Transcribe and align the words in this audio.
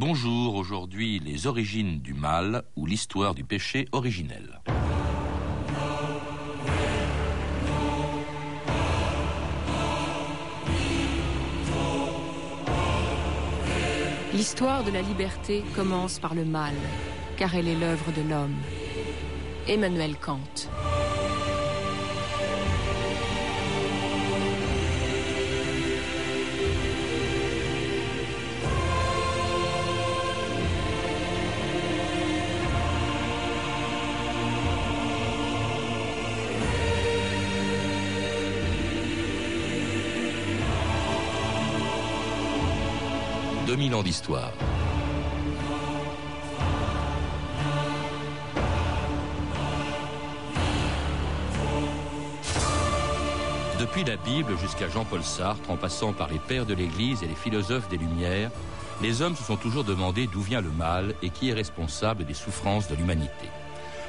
Bonjour, 0.00 0.54
aujourd'hui 0.54 1.18
les 1.18 1.48
origines 1.48 1.98
du 1.98 2.14
mal 2.14 2.62
ou 2.76 2.86
l'histoire 2.86 3.34
du 3.34 3.42
péché 3.42 3.88
originel. 3.90 4.60
L'histoire 14.32 14.84
de 14.84 14.92
la 14.92 15.02
liberté 15.02 15.64
commence 15.74 16.20
par 16.20 16.36
le 16.36 16.44
mal, 16.44 16.74
car 17.36 17.56
elle 17.56 17.66
est 17.66 17.74
l'œuvre 17.74 18.12
de 18.12 18.22
l'homme. 18.22 18.54
Emmanuel 19.66 20.14
Kant. 20.16 20.38
2000 43.88 43.94
ans 43.94 44.02
d'histoire. 44.02 44.52
Depuis 53.78 54.04
la 54.04 54.16
Bible 54.16 54.58
jusqu'à 54.60 54.88
Jean-Paul 54.88 55.22
Sartre, 55.22 55.70
en 55.70 55.76
passant 55.76 56.12
par 56.12 56.28
les 56.28 56.38
pères 56.38 56.66
de 56.66 56.74
l'Église 56.74 57.22
et 57.22 57.26
les 57.26 57.34
philosophes 57.34 57.88
des 57.88 57.96
Lumières, 57.96 58.50
les 59.00 59.22
hommes 59.22 59.36
se 59.36 59.44
sont 59.44 59.56
toujours 59.56 59.84
demandé 59.84 60.26
d'où 60.26 60.40
vient 60.40 60.60
le 60.60 60.70
mal 60.70 61.14
et 61.22 61.30
qui 61.30 61.50
est 61.50 61.54
responsable 61.54 62.24
des 62.24 62.34
souffrances 62.34 62.88
de 62.88 62.96
l'humanité. 62.96 63.48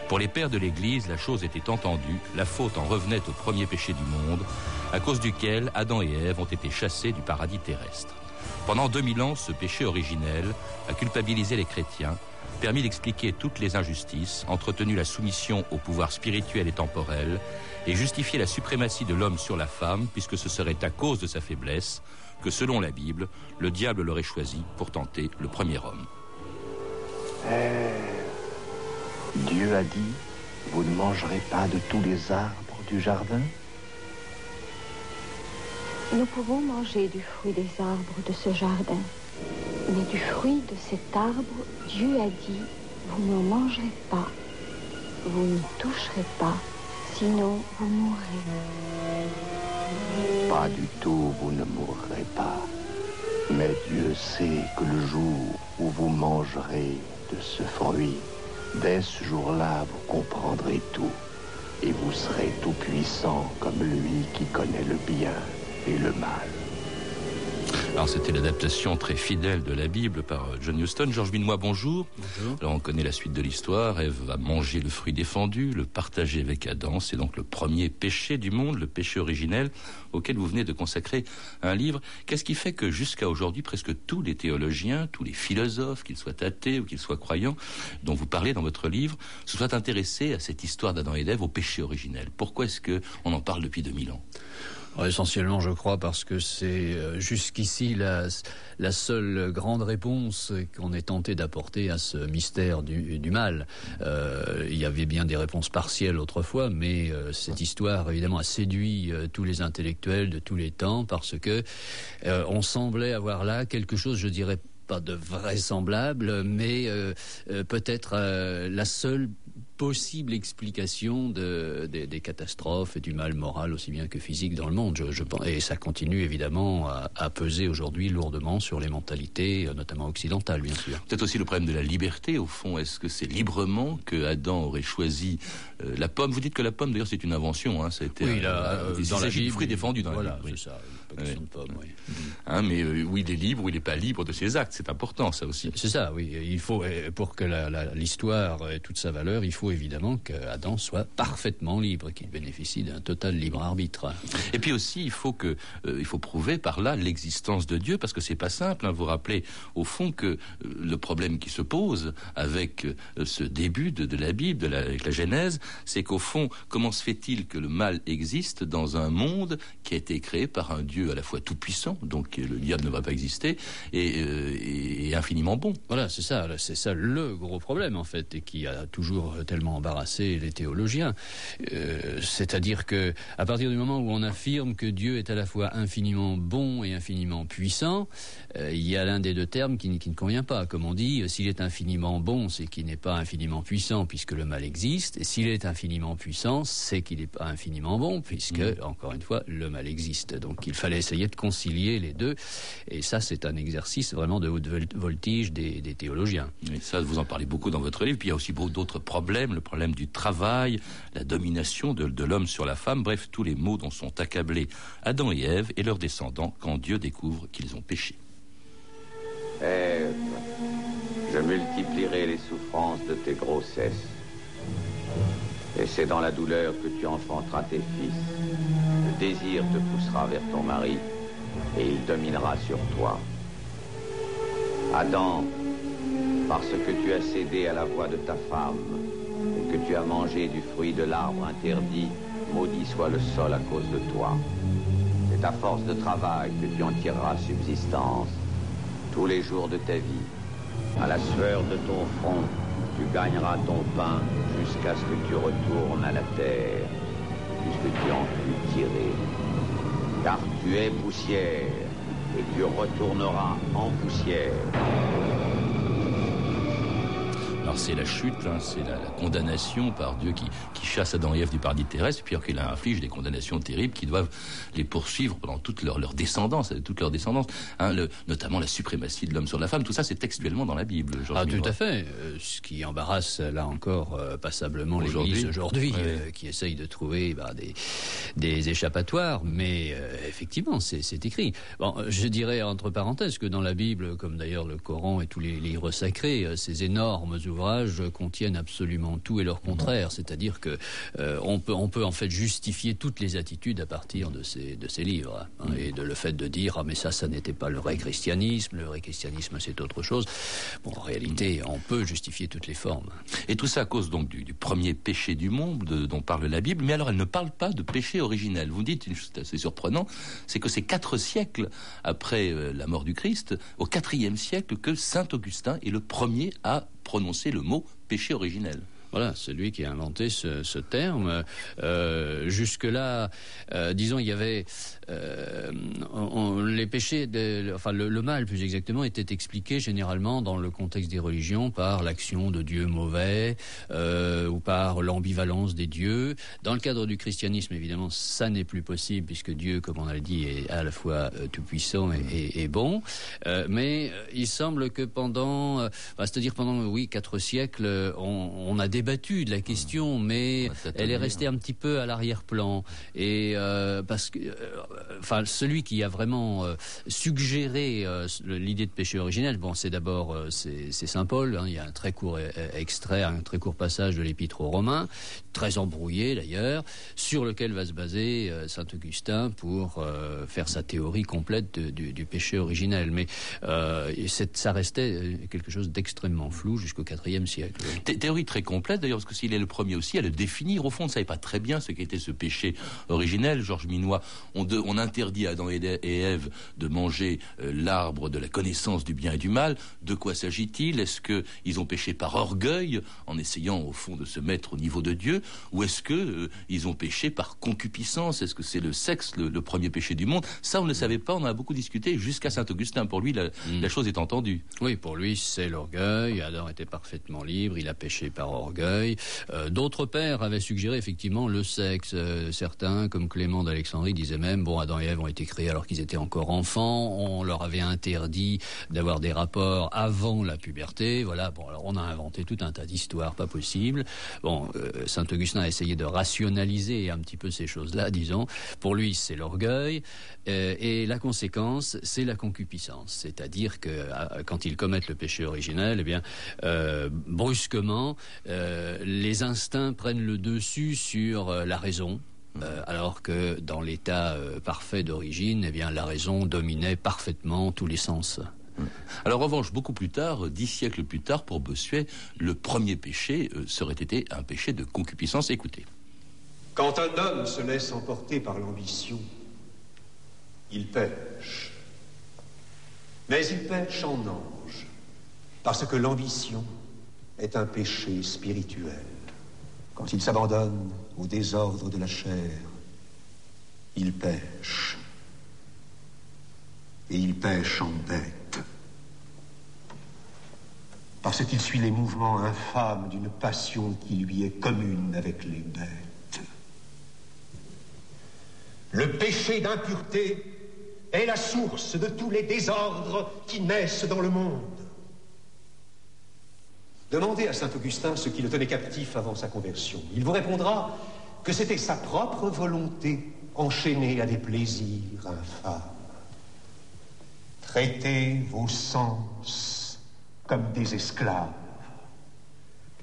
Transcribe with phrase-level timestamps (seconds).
[0.09, 3.68] Pour les pères de l'Église, la chose était entendue, la faute en revenait au premier
[3.68, 4.42] péché du monde,
[4.92, 8.19] à cause duquel Adam et Ève ont été chassés du paradis terrestre.
[8.66, 10.45] Pendant 2000 ans, ce péché originel
[10.88, 12.18] a culpabilisé les chrétiens,
[12.62, 17.40] permis d'expliquer toutes les injustices, entretenu la soumission au pouvoir spirituel et temporel,
[17.88, 21.28] et justifié la suprématie de l'homme sur la femme, puisque ce serait à cause de
[21.28, 22.02] sa faiblesse
[22.42, 23.28] que, selon la Bible,
[23.59, 26.06] le diable l'aurait choisi pour tenter le premier homme.
[27.50, 27.90] Eh,
[29.36, 30.14] Dieu a dit,
[30.72, 33.42] vous ne mangerez pas de tous les arbres du jardin?
[36.14, 38.98] Nous pouvons manger du fruit des arbres de ce jardin.
[39.90, 41.44] Mais du fruit de cet arbre,
[41.88, 42.62] Dieu a dit,
[43.08, 44.28] vous ne mangerez pas,
[45.26, 46.56] vous ne toucherez pas,
[47.16, 48.44] sinon vous mourrez.
[50.50, 52.60] Pas du tout, vous ne mourrez pas.
[53.52, 56.98] Mais Dieu sait que le jour où vous mangerez
[57.32, 58.18] de ce fruit,
[58.82, 61.12] dès ce jour-là, vous comprendrez tout.
[61.82, 65.34] Et vous serez tout puissant comme lui qui connaît le bien
[65.88, 66.47] et le mal.
[67.94, 71.12] Alors c'était l'adaptation très fidèle de la Bible par euh, John Huston.
[71.12, 72.07] Georges Binois, bonjour.
[72.17, 72.57] bonjour.
[72.62, 74.00] Alors on connaît la suite de l'histoire.
[74.00, 77.00] Ève va manger le fruit défendu, le partager avec Adam.
[77.00, 79.69] C'est donc le premier péché du monde, le péché originel
[80.13, 81.25] auquel vous venez de consacrer
[81.62, 82.01] un livre.
[82.25, 86.44] Qu'est-ce qui fait que jusqu'à aujourd'hui, presque tous les théologiens, tous les philosophes, qu'ils soient
[86.44, 87.56] athées ou qu'ils soient croyants,
[88.03, 91.41] dont vous parlez dans votre livre, se soient intéressés à cette histoire d'Adam et d'Ève,
[91.41, 92.29] au péché originel?
[92.35, 94.23] Pourquoi est-ce qu'on en parle depuis 2000 ans?
[95.06, 98.28] Essentiellement, je crois, parce que c'est euh, jusqu'ici la,
[98.80, 103.68] la, seule grande réponse qu'on est tenté d'apporter à ce mystère du, mal.
[104.02, 108.44] Euh, il y avait bien des réponses partielles autrefois, mais euh, cette histoire, évidemment, a
[108.44, 111.64] séduit euh, tous les intellectuels de tous les temps, parce que
[112.26, 114.58] euh, on semblait avoir là quelque chose, je dirais,
[114.90, 117.14] pas de vraisemblable, mais euh,
[117.52, 119.30] euh, peut-être euh, la seule
[119.79, 124.67] possible explication de, de, des catastrophes et du mal moral aussi bien que physique dans
[124.67, 124.97] le monde.
[124.97, 129.68] Je, je pense, et ça continue évidemment à, à peser aujourd'hui lourdement sur les mentalités,
[129.68, 131.00] euh, notamment occidentales, bien sûr.
[131.07, 132.78] Peut-être aussi le problème de la liberté, au fond.
[132.78, 135.39] Est-ce que c'est librement que Adam aurait choisi
[135.81, 136.31] euh, la pomme?
[136.31, 137.81] Vous dites que la pomme, d'ailleurs, c'est une invention.
[137.81, 140.45] Hein, ça a été oui, là, euh, il s'agit du fruit défendu dans voilà, la
[140.45, 140.57] Bible.
[140.57, 140.78] ça,
[141.16, 141.88] pas question de pomme, oui.
[142.46, 144.74] Hein, mais euh, où il est libre, où il n'est pas libre de ses actes,
[144.75, 145.72] c'est important, ça aussi.
[145.75, 146.31] C'est ça, oui.
[146.44, 146.84] Il faut,
[147.16, 147.46] pour que
[147.96, 153.02] l'histoire ait toute sa valeur, il faut évidemment qu'Adam soit parfaitement libre, qu'il bénéficie d'un
[153.02, 154.14] total libre arbitre.
[154.53, 155.56] Et puis aussi, il faut que,
[155.86, 158.86] euh, il faut prouver par là l'existence de Dieu, parce que c'est pas simple.
[158.86, 159.44] Hein, vous rappelez
[159.75, 164.18] au fond que euh, le problème qui se pose avec euh, ce début de, de
[164.18, 167.69] la Bible, de la, avec la Genèse, c'est qu'au fond, comment se fait-il que le
[167.69, 171.40] mal existe dans un monde qui a été créé par un Dieu à la fois
[171.40, 173.58] tout puissant, donc le diable ne va pas exister,
[173.94, 175.74] et, euh, et infiniment bon.
[175.88, 179.76] Voilà, c'est ça, c'est ça le gros problème en fait, et qui a toujours tellement
[179.76, 181.14] embarrassé les théologiens.
[181.74, 185.46] Euh, C'est-à-dire que à partir du moment où on affirme que Dieu est à la
[185.46, 188.08] fois infiniment bon et infiniment puissant,
[188.58, 190.66] euh, il y a l'un des deux termes qui, qui ne convient pas.
[190.66, 194.45] Comme on dit, s'il est infiniment bon, c'est qu'il n'est pas infiniment puissant puisque le
[194.45, 198.84] mal existe, et s'il est infiniment puissant, c'est qu'il n'est pas infiniment bon puisque, mmh.
[198.84, 200.36] encore une fois, le mal existe.
[200.36, 202.36] Donc il fallait essayer de concilier les deux,
[202.89, 206.50] et ça c'est un exercice vraiment de haute voltige des, des théologiens.
[206.74, 208.18] Et ça, vous en parlez beaucoup dans votre livre.
[208.18, 210.80] Puis il y a aussi beaucoup d'autres problèmes, le problème du travail,
[211.13, 214.68] la domination de, de l'homme sur la femme, bref, tous les maux dont sont accablés
[215.03, 218.15] Adam et Ève et leurs descendants quand Dieu découvre qu'ils ont péché.
[219.62, 220.13] Ève,
[221.33, 224.07] je multiplierai les souffrances de tes grossesses.
[225.81, 228.14] Et c'est dans la douleur que tu enfanteras tes fils.
[229.06, 230.98] Le désir te poussera vers ton mari
[231.78, 233.18] et il dominera sur toi.
[234.94, 235.46] Adam,
[236.50, 238.80] Parce que tu as cédé à la voix de ta femme
[239.56, 242.08] et que tu as mangé du fruit de l'arbre interdit,
[242.54, 244.31] maudit soit le sol à cause de toi.
[245.31, 248.30] C'est à force de travail que tu en tireras subsistance
[249.14, 250.26] tous les jours de ta vie.
[251.00, 252.44] À la sueur de ton front,
[253.00, 254.19] tu gagneras ton pain
[254.60, 256.88] jusqu'à ce que tu retournes à la terre,
[257.62, 259.12] puisque tu en fus tiré.
[260.24, 261.68] Car tu es poussière,
[262.38, 264.51] et tu retourneras en poussière.
[267.69, 271.36] Alors c'est la chute, hein, c'est la, la, condamnation par Dieu qui, qui chasse Adam
[271.36, 274.27] et Ève du paradis terrestre, puis qu'il inflige des condamnations terribles qui doivent
[274.75, 277.45] les poursuivre pendant toute leur, leur descendance, toute leur descendance,
[277.77, 279.83] hein, le, notamment la suprématie de l'homme sur la femme.
[279.83, 281.19] Tout ça, c'est textuellement dans la Bible.
[281.36, 282.07] Ah, tout à fait.
[282.07, 287.36] Euh, ce qui embarrasse là encore euh, passablement l'Église aujourd'hui, euh, qui essaye de trouver
[287.36, 287.75] bah, des,
[288.36, 291.54] des échappatoires, mais euh, effectivement, c'est écrit.
[291.77, 295.39] Bon, je dirais entre parenthèses que dans la Bible, comme d'ailleurs le Coran et tous
[295.39, 297.58] les livres sacrés, euh, ces énormes ouvrages
[298.13, 300.77] contiennent absolument tout et leur contraire, c'est-à-dire que
[301.19, 305.67] euh, on peut en fait justifier toutes les attitudes à partir de ces livres hein,
[305.77, 308.77] et de le fait de dire ah mais ça ça n'était pas le vrai christianisme,
[308.77, 310.25] le vrai christianisme c'est autre chose.
[310.83, 313.09] Bon en réalité on peut justifier toutes les formes.
[313.47, 316.61] Et tout ça à cause donc du, premier péché du monde de, dont parle la
[316.61, 318.69] Bible, mais alors elle ne parle pas de péché originel.
[318.69, 320.06] Vous dites une chose assez surprenant,
[320.47, 321.69] c'est que c'est quatre siècles
[322.03, 326.51] après euh, la mort du Christ, au quatrième siècle, que saint Augustin est le premier
[326.63, 328.79] à prononcer le mot péché originel.
[329.11, 331.44] Voilà, c'est lui qui a inventé ce, ce terme.
[331.83, 333.29] Euh, Jusque-là,
[333.73, 334.65] euh, disons, il y avait
[335.09, 335.71] euh,
[336.13, 340.69] on, les péchés, de, enfin le, le, mal plus exactement, était expliqué généralement dans le
[340.69, 343.57] contexte des religions par l'action de dieux mauvais
[343.91, 346.35] euh, ou par l'ambivalence des dieux.
[346.63, 350.19] Dans le cadre du christianisme, évidemment, ça n'est plus possible puisque Dieu, comme on a
[350.19, 353.01] dit, est à la fois euh, tout puissant et, et, bon.
[353.47, 359.46] Euh, mais il semble que pendant, c'est-à-dire pendant, oui, quatre siècles, on, on a débattu
[359.46, 362.84] de la question, mais elle est restée un petit peu à l'arrière-plan.
[363.16, 364.54] Et euh, parce que, euh,
[365.19, 366.75] enfin, celui qui a vraiment euh,
[367.07, 371.57] suggéré euh, l'idée de péché originel, bon, c'est d'abord euh, c'est saint Paul.
[371.57, 372.40] Hein, il y a un très court
[372.74, 375.07] extrait, un très court passage de l'Épître aux Romains,
[375.54, 376.84] très embrouillé d'ailleurs,
[377.16, 381.90] sur lequel va se baser euh, saint Augustin pour euh, faire sa théorie complète de,
[381.90, 383.12] du, du, péché originel.
[383.12, 383.28] Mais
[383.63, 384.12] euh,
[384.54, 387.81] ça restait quelque chose d'extrêmement flou jusqu'au IVe siècle.
[388.06, 390.86] Thé théorie très complète d'ailleurs, parce que s'il est le premier aussi à le définir,
[390.86, 392.75] au fond, on ne savait pas très bien ce qu'était ce péché
[393.09, 393.62] originel.
[393.62, 394.21] Georges Minois,
[394.56, 399.03] on, de, on interdit à Adam et Ève de manger euh, l'arbre de la connaissance
[399.03, 399.77] du bien et du mal.
[400.01, 401.00] De quoi s'agit-il?
[401.00, 405.01] Est-ce qu'ils ont péché par orgueil, en essayant au fond de se mettre au niveau
[405.01, 408.42] de Dieu, ou est-ce qu'ils euh, ont péché par concupiscence?
[408.42, 410.45] Est-ce que c'est le sexe le, le, premier péché du monde?
[410.62, 413.06] Ça, on ne le savait pas, on a beaucoup discuté jusqu'à Saint-Augustin.
[413.06, 413.81] Pour lui, la, mmh.
[413.81, 414.63] la chose est entendue.
[414.81, 416.42] Oui, pour lui, c'est l'orgueil.
[416.42, 418.79] Adam était parfaitement libre, il a péché par orgueil.
[418.80, 422.12] Euh, D'autres pères avaient suggéré effectivement le sexe.
[422.14, 425.88] Euh, certains, comme Clément d'Alexandrie, disaient même, bon, Adam et Ève ont été créés alors
[425.88, 428.60] qu'ils étaient encore enfants, on leur avait interdit
[428.90, 431.24] d'avoir des rapports avant la puberté.
[431.24, 434.04] Voilà, bon, alors on a inventé tout un tas d'histoires pas possibles.
[434.44, 438.48] Bon, euh, Saint-Augustin a essayé de rationaliser un petit peu ces choses-là, disons.
[438.80, 440.04] Pour lui, c'est l'orgueil.
[440.48, 443.14] Et la conséquence, c'est la concupiscence.
[443.22, 444.08] C'est-à-dire que
[444.46, 446.24] quand ils commettent le péché originel, eh bien,
[447.28, 448.16] brusquement,
[449.04, 452.19] les instincts prennent le dessus sur euh, la raison.
[452.64, 457.85] Euh, alors que dans l'état euh, parfait d'origine, eh bien, la raison dominait parfaitement tous
[457.85, 458.40] les sens.
[459.26, 462.07] Alors, en revanche, beaucoup plus tard, dix siècles plus tard, pour Bossuet,
[462.38, 465.49] le premier péché euh, serait été un péché de concupiscence.
[465.49, 465.85] Écoutez.
[466.73, 469.19] Quand un homme se laisse emporter par l'ambition,
[470.71, 471.71] il pêche.
[473.30, 474.88] Mais il pêche en ange,
[475.61, 476.64] parce que l'ambition
[477.40, 479.06] est un péché spirituel.
[479.96, 482.52] Quand il s'abandonne au désordre de la chair,
[483.96, 484.98] il pêche.
[487.10, 488.60] Et il pêche en bête.
[491.22, 496.40] Parce qu'il suit les mouvements infâmes d'une passion qui lui est commune avec les bêtes.
[498.92, 500.44] Le péché d'impureté
[501.12, 504.62] est la source de tous les désordres qui naissent dans le monde.
[507.11, 510.01] Demandez à saint Augustin ce qui le tenait captif avant sa conversion.
[510.13, 510.95] Il vous répondra
[511.44, 515.82] que c'était sa propre volonté enchaînée à des plaisirs infâmes.
[517.62, 519.99] Traitez vos sens
[520.45, 521.49] comme des esclaves.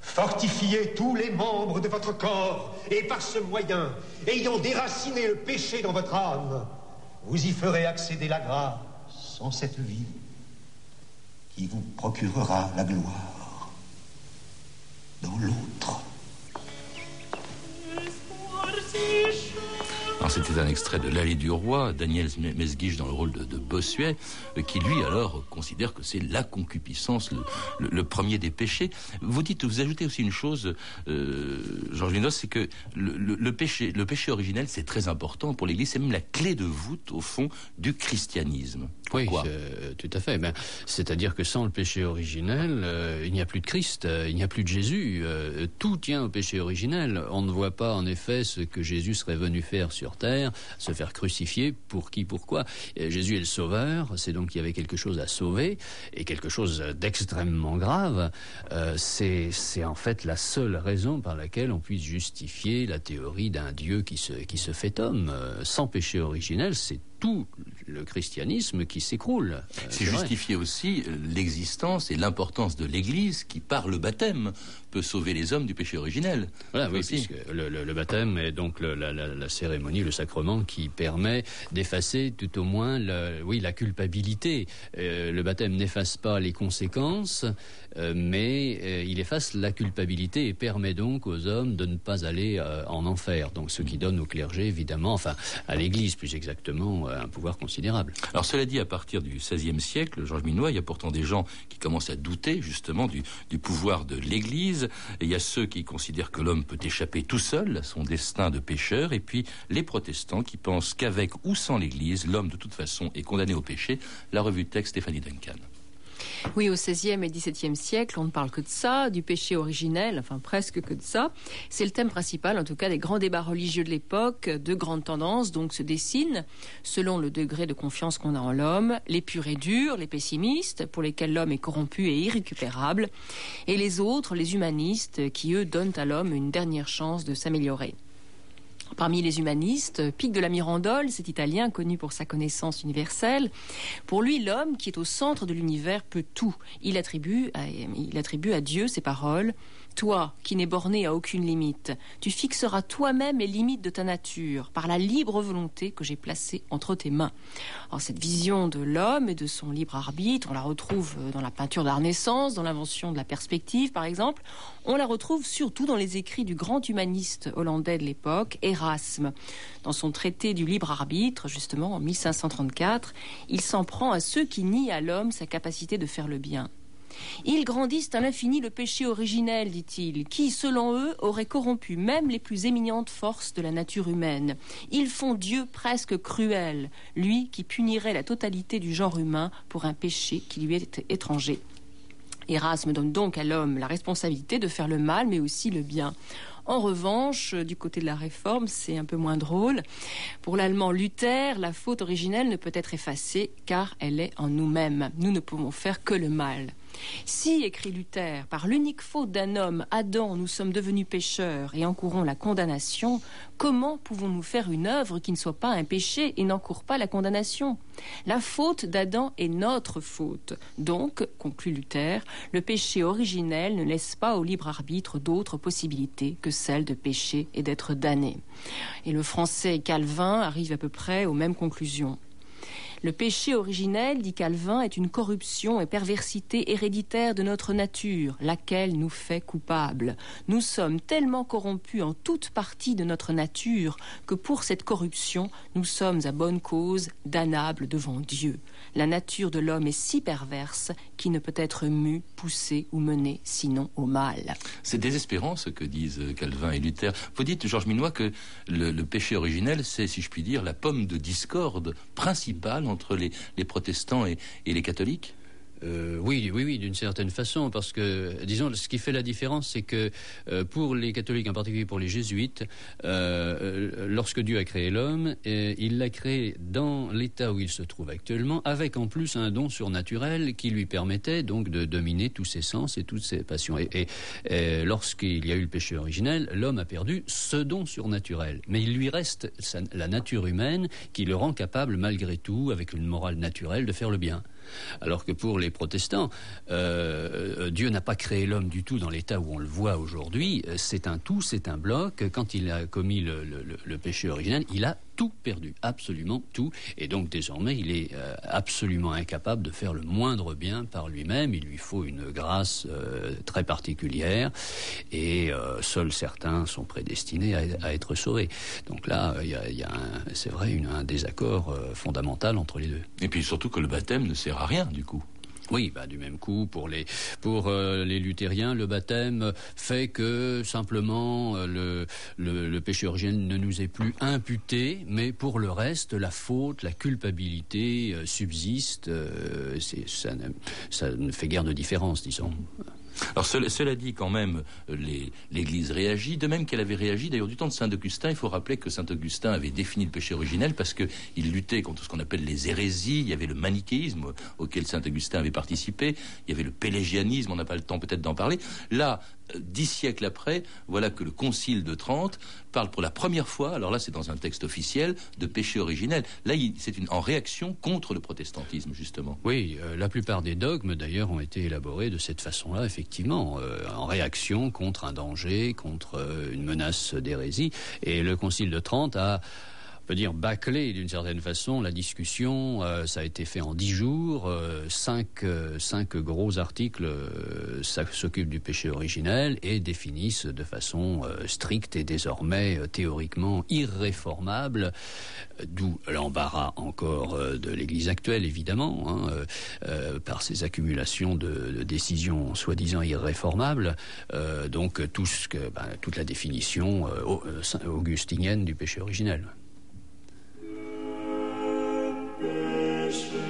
[0.00, 3.92] Fortifiez tous les membres de votre corps et par ce moyen,
[4.28, 6.64] ayant déraciné le péché dans votre âme,
[7.25, 10.06] vous y ferez accéder la grâce en cette vie
[11.56, 13.36] qui vous procurera la gloire.
[20.28, 24.16] C'était un extrait de L'allée du roi, Daniel Mesguich dans le rôle de, Bossuet,
[24.59, 27.30] euh, qui lui alors considère que c'est la concupiscence,
[27.78, 28.90] le, premier des péchés.
[29.23, 30.75] Vous dites, vous ajoutez aussi une chose,
[31.09, 35.90] euh, Georges Linos, c'est que le, péché, le péché originel, c'est très important pour l'Église,
[35.90, 38.88] c'est même la clé de voûte au fond du christianisme.
[39.14, 39.28] Oui,
[39.99, 40.38] tout à fait.
[40.38, 40.52] Ben,
[40.87, 44.35] C'est-à-dire que sans le péché originel, euh, il n'y a plus de Christ, euh, il
[44.35, 45.25] n'y a plus de Jésus.
[45.78, 47.23] Tout tient au péché originel.
[47.30, 50.25] On ne voit pas en effet ce que Jésus serait venu faire sur terre,
[50.78, 51.73] se faire crucifier.
[51.73, 52.64] Pour qui, pourquoi
[52.97, 55.78] Jésus est le sauveur, c'est donc qu'il y avait quelque chose à sauver
[56.12, 58.30] et quelque chose d'extrêmement grave.
[58.97, 59.50] c'est
[59.85, 64.16] en fait la seule raison par laquelle on puisse justifier la théorie d'un Dieu qui
[64.16, 65.33] se, qui se fait homme.
[65.62, 67.47] sans péché originel, c'est tout
[67.87, 69.62] le christianisme qui s'écroule.
[69.78, 74.52] Euh, c'est justifier aussi l'existence et l'importance de l'Église qui, par le baptême,
[74.90, 76.49] peut sauver les hommes du péché originel.
[76.73, 82.59] Voilà, oui, puisque le, baptême est donc la, cérémonie, le sacrement qui permet d'effacer tout
[82.59, 83.00] au moins,
[83.45, 84.66] oui, la culpabilité.
[84.99, 87.45] Euh, le baptême n'efface pas les conséquences,
[87.97, 92.61] euh, mais il efface la culpabilité et permet donc aux hommes de ne pas aller
[92.88, 93.50] en enfer.
[93.50, 95.37] Donc, ce qui donne au clergé, évidemment, enfin
[95.69, 97.75] à l'Église plus exactement, un pouvoir considérable.
[98.33, 101.23] Alors cela dit, à partir du XVIe siècle, Georges Minois, il y a pourtant des
[101.23, 103.23] gens qui commencent à douter justement du,
[103.59, 104.88] pouvoir de l'Église.
[105.21, 108.50] il y a ceux qui considèrent que l'homme peut échapper tout seul à son destin
[108.50, 112.75] de pécheur, et puis les protestants qui pensent qu'avec ou sans l'Église, l'homme de toute
[112.75, 113.99] façon est condamné au péché.
[114.33, 115.54] La revue texte Stéphanie Duncan.
[116.54, 120.18] Oui, au XVIe et XVIIe siècle, on ne parle que de ça, du péché originel,
[120.18, 121.32] enfin presque que de ça.
[121.68, 124.48] C'est le thème principal, en tout cas, des grands débats religieux de l'époque.
[124.48, 126.44] De grandes tendances donc se dessinent
[126.82, 128.98] selon le degré de confiance qu'on a en l'homme.
[129.06, 133.08] Les purs et durs, les pessimistes, pour lesquels l'homme est corrompu et irrécupérable,
[133.66, 137.94] et les autres, les humanistes, qui eux donnent à l'homme une dernière chance de s'améliorer.
[138.96, 143.50] Parmi les humanistes, Pic de la Mirandole, cet Italien connu pour sa connaissance universelle,
[144.06, 146.56] pour lui, l'homme qui est au centre de l'univers peut tout.
[146.82, 147.52] Il attribue,
[147.94, 149.52] il attribue à Dieu ses paroles
[149.96, 154.70] toi, qui n'es borné à aucune limite, tu fixeras toi-même les limites de ta nature
[154.70, 157.32] par la libre volonté que j'ai placée entre tes mains.
[157.88, 161.50] Alors, cette vision de l'homme et de son libre arbitre, on la retrouve dans la
[161.50, 164.42] peinture de la Renaissance, dans l'invention de la perspective, par exemple.
[164.84, 169.32] On la retrouve surtout dans les écrits du grand humaniste hollandais de l'époque, Erasme.
[169.82, 173.14] Dans son traité du libre arbitre, justement, en 1534,
[173.48, 176.68] il s'en prend à ceux qui nient à l'homme sa capacité de faire le bien.
[177.44, 182.38] Ils grandissent à l'infini le péché originel, dit-il, qui, selon eux, aurait corrompu même les
[182.38, 184.56] plus éminentes forces de la nature humaine.
[184.90, 189.94] Ils font Dieu presque cruel, lui qui punirait la totalité du genre humain pour un
[189.94, 191.61] péché qui lui est étranger.
[192.49, 196.14] Erasme donne donc à l'homme la responsabilité de faire le mal, mais aussi le bien.
[196.64, 199.82] En revanche, du côté de la réforme, c'est un peu moins drôle.
[200.42, 205.11] Pour l'allemand Luther, la faute originelle ne peut être effacée car elle est en nous-mêmes.
[205.16, 206.73] Nous ne pouvons faire que le mal.
[207.24, 212.22] Si, écrit Luther, par l'unique faute d'un homme, Adam, nous sommes devenus pécheurs et encourons
[212.22, 213.20] la condamnation,
[213.58, 217.06] comment pouvons-nous faire une œuvre qui ne soit pas un péché et n'encourt pas la
[217.06, 217.78] condamnation?
[218.26, 220.54] La faute d'Adam est notre faute.
[220.78, 222.22] Donc, conclut Luther,
[222.52, 227.48] le péché originel ne laisse pas au libre arbitre d'autres possibilités que celle de pécher
[227.54, 228.38] et d'être damné.
[229.04, 232.18] Et le français Calvin arrive à peu près aux mêmes conclusions.
[233.06, 238.98] Le péché originel, dit Calvin, est une corruption et perversité héréditaire de notre nature, laquelle
[238.98, 240.16] nous fait coupables.
[240.48, 243.96] Nous sommes tellement corrompus en toute partie de notre nature
[244.26, 248.58] que pour cette corruption, nous sommes à bonne cause damnables devant Dieu.
[248.96, 253.40] La nature de l'homme est si perverse qu'il ne peut être mue, poussée ou menée
[253.44, 254.54] sinon au mal.
[254.82, 257.12] C'est désespérant ce que disent Calvin et Luther.
[257.34, 258.32] Vous dites, Georges Minois, que
[258.68, 263.30] le péché originel, c'est, si je puis dire, la pomme de discorde principale entre les,
[263.66, 265.34] protestants et les catholiques?
[265.87, 269.69] Euh, oui, oui, oui, d'une certaine façon, parce que, disons, ce qui fait la différence,
[269.69, 270.11] c'est que
[270.50, 272.64] euh, pour les catholiques, en particulier pour les jésuites,
[273.05, 278.11] euh, lorsque Dieu a créé l'homme, il l'a créé dans l'état où il se trouve
[278.11, 282.62] actuellement, avec en plus un don surnaturel qui lui permettait donc de dominer tous ses
[282.62, 283.78] sens et toutes ses passions.
[283.78, 284.07] Et,
[284.85, 288.95] lorsqu'il y a eu le péché originel, l'homme a perdu ce don surnaturel, mais il
[288.95, 289.52] lui reste
[289.93, 294.11] la nature humaine qui le rend capable, malgré tout, avec une morale naturelle, de faire
[294.11, 294.43] le bien.
[295.00, 296.30] Alors que pour les protestants,
[296.70, 300.64] euh, Dieu n'a pas créé l'homme du tout dans l'état où on le voit aujourd'hui.
[300.76, 302.25] C'est un tout, c'est un bloc.
[302.32, 306.70] Quand il a commis le, péché originel, il a tout perdu, absolument tout.
[306.99, 311.54] Et donc désormais, il est euh, absolument incapable de faire le moindre bien par lui-même.
[311.54, 314.50] Il lui faut une grâce euh, très particulière.
[315.11, 318.49] Et euh, seuls certains sont prédestinés à, être sauvés.
[318.87, 319.90] Donc là, il y a,
[320.35, 323.02] c'est vrai, un désaccord fondamental entre les deux.
[323.23, 325.25] Et puis surtout que le baptême ne sert à rien, du coup.
[325.70, 327.06] Oui, bah, du même coup, pour les,
[327.40, 332.06] pour euh, les luthériens, le baptême fait que simplement euh, le,
[332.37, 336.82] le, le, péché originel ne nous est plus imputé, mais pour le reste, la faute,
[336.82, 339.11] la culpabilité euh, subsiste.
[339.80, 340.30] ça,
[340.90, 342.52] ça, ne fait guère de différence, disons.
[343.35, 344.96] Alors cela, dit, quand même, euh,
[345.50, 348.30] l'Église réagit, de même qu'elle avait réagi d'ailleurs du temps de Saint Augustin.
[348.30, 352.04] Il faut rappeler que Saint Augustin avait défini le péché originel parce qu'il luttait contre
[352.04, 353.20] ce qu'on appelle les hérésies.
[353.20, 356.16] Il y avait le manichéisme auquel Saint Augustin avait participé.
[356.46, 357.52] Il y avait le pélégianisme.
[357.52, 358.58] On n'a pas le temps peut-être d'en parler.
[358.90, 359.20] Là,
[359.58, 362.38] dix siècles après, voilà que le Concile de Trente
[362.72, 366.24] parle pour la première fois, alors là c'est dans un texte officiel, de péché originel.
[366.44, 369.38] Là, c'est en réaction contre le protestantisme, justement.
[369.44, 373.86] Oui, euh, la plupart des dogmes, d'ailleurs, ont été élaborés de cette façon-là, effectivement, euh,
[373.94, 377.70] en réaction contre un danger, contre euh, une menace d'hérésie.
[378.02, 379.40] Et le Concile de Trente a
[380.06, 382.82] peut dire bâclé d'une certaine façon la discussion.
[382.82, 384.46] Euh, ça a été fait en dix jours.
[384.46, 387.06] Euh, cinq, euh, cinq, gros articles
[387.82, 394.92] s'occupent du péché originel et définissent de façon stricte et désormais théoriquement irréformable,
[395.66, 403.96] d'où l'embarras encore de l'Église actuelle, évidemment, hein, par ces accumulations de, décisions soi-disant irréformables.
[404.68, 407.06] donc tout ce que, ben, toute la définition
[407.86, 409.46] augustinienne du péché originel.
[413.16, 413.45] Christmas.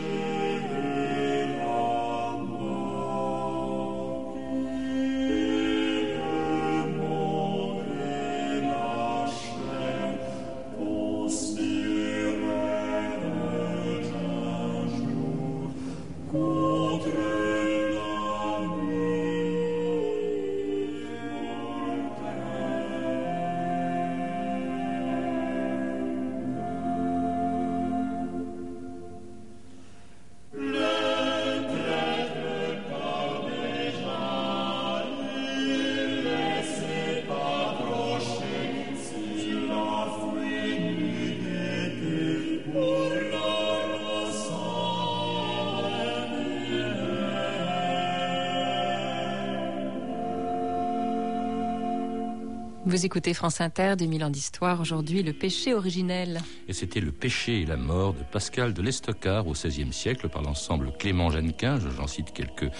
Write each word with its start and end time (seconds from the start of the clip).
Vous 52.89 53.05
écoutez 53.05 53.35
France 53.35 53.61
Inter, 53.61 53.95
2000 53.99 54.23
ans 54.23 54.31
d'histoire. 54.31 54.81
Aujourd'hui, 54.81 55.25
le 55.25 55.33
péché 55.33 55.75
originel. 55.75 56.41
Et 56.69 56.73
c'était 56.73 57.01
le 57.01 57.11
péché 57.11 57.63
et 57.63 57.67
la 57.67 57.77
mort 57.77 58.15
de 58.15 58.23
Pascal 58.23 58.75
de 58.75 58.81
l'Estocard 58.81 59.49
au 59.49 59.55
XVIe 59.55 59.93
siècle 59.93 60.29
par 60.29 60.43
l'ensemble 60.43 60.93
Clément 60.97 61.29
Jeannequin. 61.29 61.81
J'en 61.81 62.07
cite 62.07 62.33
quelques 62.33 62.71